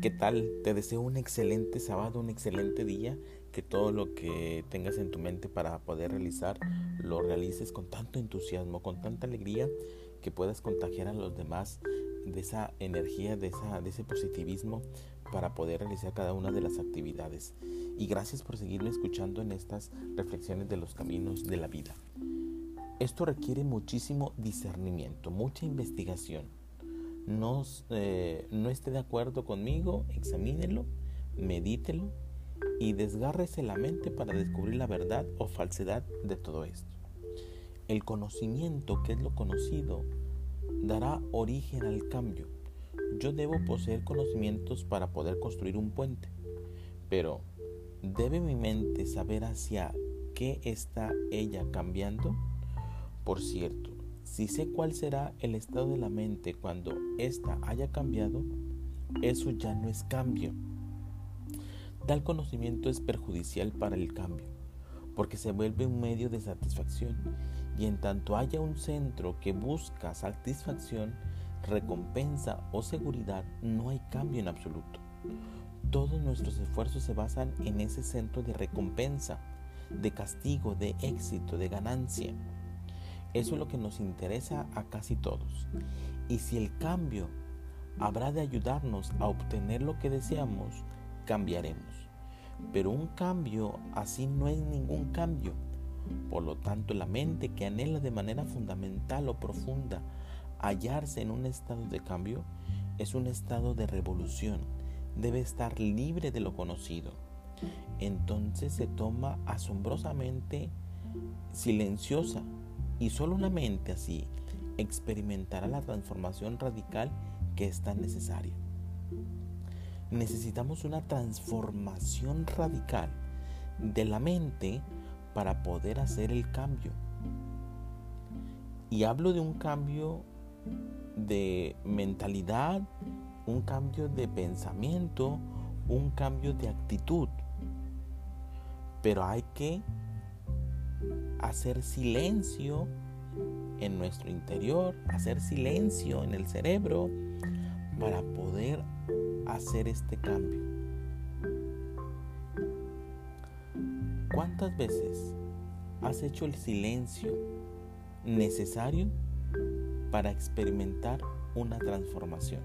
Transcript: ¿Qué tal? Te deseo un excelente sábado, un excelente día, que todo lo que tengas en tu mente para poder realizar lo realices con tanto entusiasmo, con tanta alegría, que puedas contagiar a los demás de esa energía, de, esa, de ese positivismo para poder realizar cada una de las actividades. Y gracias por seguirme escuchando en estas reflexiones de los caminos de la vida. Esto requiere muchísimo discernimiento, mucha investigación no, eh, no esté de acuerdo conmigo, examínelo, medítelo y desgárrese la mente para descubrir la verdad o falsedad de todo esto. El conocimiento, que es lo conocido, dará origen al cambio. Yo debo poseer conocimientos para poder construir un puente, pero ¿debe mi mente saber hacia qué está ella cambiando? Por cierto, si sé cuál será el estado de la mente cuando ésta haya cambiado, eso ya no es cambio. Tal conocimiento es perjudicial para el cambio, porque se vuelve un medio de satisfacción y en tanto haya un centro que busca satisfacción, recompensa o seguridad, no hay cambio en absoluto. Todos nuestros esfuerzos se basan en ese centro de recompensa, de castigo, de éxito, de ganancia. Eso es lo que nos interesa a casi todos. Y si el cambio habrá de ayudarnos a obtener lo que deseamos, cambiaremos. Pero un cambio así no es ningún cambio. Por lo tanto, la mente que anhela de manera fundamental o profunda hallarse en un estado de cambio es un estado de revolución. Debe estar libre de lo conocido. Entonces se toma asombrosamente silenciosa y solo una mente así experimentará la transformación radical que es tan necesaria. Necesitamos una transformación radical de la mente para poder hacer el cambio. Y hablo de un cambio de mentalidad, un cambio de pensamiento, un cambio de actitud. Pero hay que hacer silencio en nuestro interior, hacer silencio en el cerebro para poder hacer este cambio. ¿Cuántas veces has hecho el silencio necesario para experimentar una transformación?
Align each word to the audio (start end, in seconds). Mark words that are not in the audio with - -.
¿Qué 0.00 0.10
tal? 0.10 0.48
Te 0.62 0.74
deseo 0.74 1.00
un 1.00 1.16
excelente 1.16 1.80
sábado, 1.80 2.20
un 2.20 2.30
excelente 2.30 2.84
día, 2.84 3.18
que 3.50 3.62
todo 3.62 3.90
lo 3.90 4.14
que 4.14 4.64
tengas 4.68 4.96
en 4.96 5.10
tu 5.10 5.18
mente 5.18 5.48
para 5.48 5.80
poder 5.80 6.12
realizar 6.12 6.60
lo 7.02 7.20
realices 7.20 7.72
con 7.72 7.90
tanto 7.90 8.20
entusiasmo, 8.20 8.80
con 8.80 9.00
tanta 9.00 9.26
alegría, 9.26 9.68
que 10.22 10.30
puedas 10.30 10.60
contagiar 10.60 11.08
a 11.08 11.12
los 11.12 11.36
demás 11.36 11.80
de 12.24 12.38
esa 12.38 12.72
energía, 12.78 13.36
de, 13.36 13.48
esa, 13.48 13.80
de 13.80 13.90
ese 13.90 14.04
positivismo 14.04 14.82
para 15.32 15.56
poder 15.56 15.80
realizar 15.80 16.14
cada 16.14 16.32
una 16.32 16.52
de 16.52 16.60
las 16.60 16.78
actividades. 16.78 17.54
Y 17.98 18.06
gracias 18.06 18.42
por 18.42 18.56
seguirme 18.56 18.90
escuchando 18.90 19.42
en 19.42 19.50
estas 19.50 19.90
reflexiones 20.14 20.68
de 20.68 20.76
los 20.76 20.94
caminos 20.94 21.42
de 21.42 21.56
la 21.56 21.66
vida. 21.66 21.96
Esto 23.00 23.24
requiere 23.24 23.64
muchísimo 23.64 24.32
discernimiento, 24.36 25.32
mucha 25.32 25.66
investigación 25.66 26.46
no, 27.28 27.62
eh, 27.90 28.46
no 28.50 28.70
esté 28.70 28.90
de 28.90 28.98
acuerdo 28.98 29.44
conmigo, 29.44 30.04
examínelo, 30.08 30.86
medítelo 31.36 32.10
y 32.80 32.94
desgárrese 32.94 33.62
la 33.62 33.76
mente 33.76 34.10
para 34.10 34.32
descubrir 34.32 34.76
la 34.76 34.86
verdad 34.86 35.26
o 35.38 35.46
falsedad 35.46 36.04
de 36.24 36.36
todo 36.36 36.64
esto. 36.64 36.88
El 37.86 38.04
conocimiento, 38.04 39.02
que 39.02 39.12
es 39.12 39.20
lo 39.20 39.34
conocido, 39.34 40.04
dará 40.82 41.20
origen 41.32 41.84
al 41.84 42.08
cambio. 42.08 42.46
Yo 43.18 43.32
debo 43.32 43.64
poseer 43.64 44.04
conocimientos 44.04 44.84
para 44.84 45.12
poder 45.12 45.38
construir 45.38 45.76
un 45.76 45.90
puente, 45.90 46.28
pero 47.08 47.40
¿debe 48.02 48.40
mi 48.40 48.54
mente 48.54 49.06
saber 49.06 49.44
hacia 49.44 49.94
qué 50.34 50.60
está 50.64 51.12
ella 51.30 51.64
cambiando? 51.70 52.36
Por 53.24 53.40
cierto, 53.40 53.97
si 54.30 54.46
sé 54.46 54.68
cuál 54.68 54.92
será 54.92 55.32
el 55.40 55.54
estado 55.56 55.88
de 55.88 55.96
la 55.96 56.08
mente 56.08 56.54
cuando 56.54 56.92
ésta 57.18 57.58
haya 57.62 57.90
cambiado, 57.90 58.44
eso 59.20 59.50
ya 59.50 59.74
no 59.74 59.88
es 59.88 60.04
cambio. 60.04 60.54
Tal 62.06 62.22
conocimiento 62.22 62.88
es 62.88 63.00
perjudicial 63.00 63.72
para 63.72 63.96
el 63.96 64.14
cambio, 64.14 64.46
porque 65.16 65.36
se 65.36 65.50
vuelve 65.50 65.86
un 65.86 65.98
medio 66.00 66.28
de 66.28 66.40
satisfacción 66.40 67.16
y 67.76 67.86
en 67.86 68.00
tanto 68.00 68.36
haya 68.36 68.60
un 68.60 68.76
centro 68.76 69.40
que 69.40 69.52
busca 69.52 70.14
satisfacción, 70.14 71.14
recompensa 71.66 72.60
o 72.70 72.82
seguridad, 72.82 73.44
no 73.60 73.88
hay 73.88 74.00
cambio 74.10 74.40
en 74.40 74.48
absoluto. 74.48 75.00
Todos 75.90 76.20
nuestros 76.20 76.58
esfuerzos 76.58 77.02
se 77.02 77.14
basan 77.14 77.52
en 77.64 77.80
ese 77.80 78.02
centro 78.02 78.42
de 78.42 78.52
recompensa, 78.52 79.40
de 79.90 80.12
castigo, 80.12 80.74
de 80.74 80.94
éxito, 81.02 81.56
de 81.58 81.68
ganancia. 81.68 82.34
Eso 83.34 83.54
es 83.54 83.58
lo 83.58 83.68
que 83.68 83.78
nos 83.78 84.00
interesa 84.00 84.66
a 84.74 84.84
casi 84.84 85.16
todos. 85.16 85.68
Y 86.28 86.38
si 86.38 86.56
el 86.56 86.76
cambio 86.78 87.28
habrá 87.98 88.32
de 88.32 88.40
ayudarnos 88.40 89.12
a 89.18 89.26
obtener 89.26 89.82
lo 89.82 89.98
que 89.98 90.10
deseamos, 90.10 90.84
cambiaremos. 91.26 92.08
Pero 92.72 92.90
un 92.90 93.06
cambio 93.08 93.78
así 93.94 94.26
no 94.26 94.48
es 94.48 94.58
ningún 94.58 95.12
cambio. 95.12 95.52
Por 96.30 96.42
lo 96.42 96.56
tanto, 96.56 96.94
la 96.94 97.06
mente 97.06 97.50
que 97.50 97.66
anhela 97.66 98.00
de 98.00 98.10
manera 98.10 98.44
fundamental 98.44 99.28
o 99.28 99.38
profunda 99.38 100.02
hallarse 100.58 101.20
en 101.20 101.30
un 101.30 101.46
estado 101.46 101.86
de 101.86 102.00
cambio 102.00 102.44
es 102.98 103.14
un 103.14 103.26
estado 103.26 103.74
de 103.74 103.86
revolución. 103.86 104.60
Debe 105.16 105.40
estar 105.40 105.78
libre 105.78 106.30
de 106.30 106.40
lo 106.40 106.54
conocido. 106.54 107.12
Entonces 107.98 108.72
se 108.72 108.86
toma 108.86 109.38
asombrosamente 109.46 110.70
silenciosa 111.52 112.42
y 112.98 113.10
solo 113.10 113.34
una 113.34 113.50
mente 113.50 113.92
así 113.92 114.26
experimentará 114.76 115.66
la 115.66 115.80
transformación 115.80 116.58
radical 116.58 117.10
que 117.56 117.66
es 117.66 117.80
tan 117.80 118.00
necesaria. 118.00 118.54
Necesitamos 120.10 120.84
una 120.84 121.02
transformación 121.02 122.46
radical 122.56 123.10
de 123.78 124.04
la 124.04 124.18
mente 124.18 124.80
para 125.34 125.62
poder 125.62 126.00
hacer 126.00 126.32
el 126.32 126.50
cambio. 126.50 126.92
Y 128.90 129.04
hablo 129.04 129.32
de 129.32 129.40
un 129.40 129.54
cambio 129.54 130.22
de 131.16 131.76
mentalidad, 131.84 132.80
un 133.46 133.62
cambio 133.62 134.08
de 134.08 134.28
pensamiento, 134.28 135.38
un 135.88 136.10
cambio 136.10 136.54
de 136.54 136.68
actitud. 136.68 137.28
Pero 139.02 139.24
hay 139.24 139.44
que 139.54 139.82
hacer 141.40 141.82
silencio 141.82 142.88
en 143.80 143.98
nuestro 143.98 144.30
interior, 144.30 144.94
hacer 145.08 145.40
silencio 145.40 146.24
en 146.24 146.34
el 146.34 146.46
cerebro 146.46 147.10
para 147.98 148.22
poder 148.22 148.82
hacer 149.46 149.88
este 149.88 150.16
cambio. 150.16 150.60
¿Cuántas 154.34 154.76
veces 154.76 155.34
has 156.02 156.22
hecho 156.22 156.44
el 156.44 156.54
silencio 156.54 157.32
necesario 158.24 159.08
para 160.10 160.30
experimentar 160.30 161.20
una 161.54 161.78
transformación? 161.78 162.60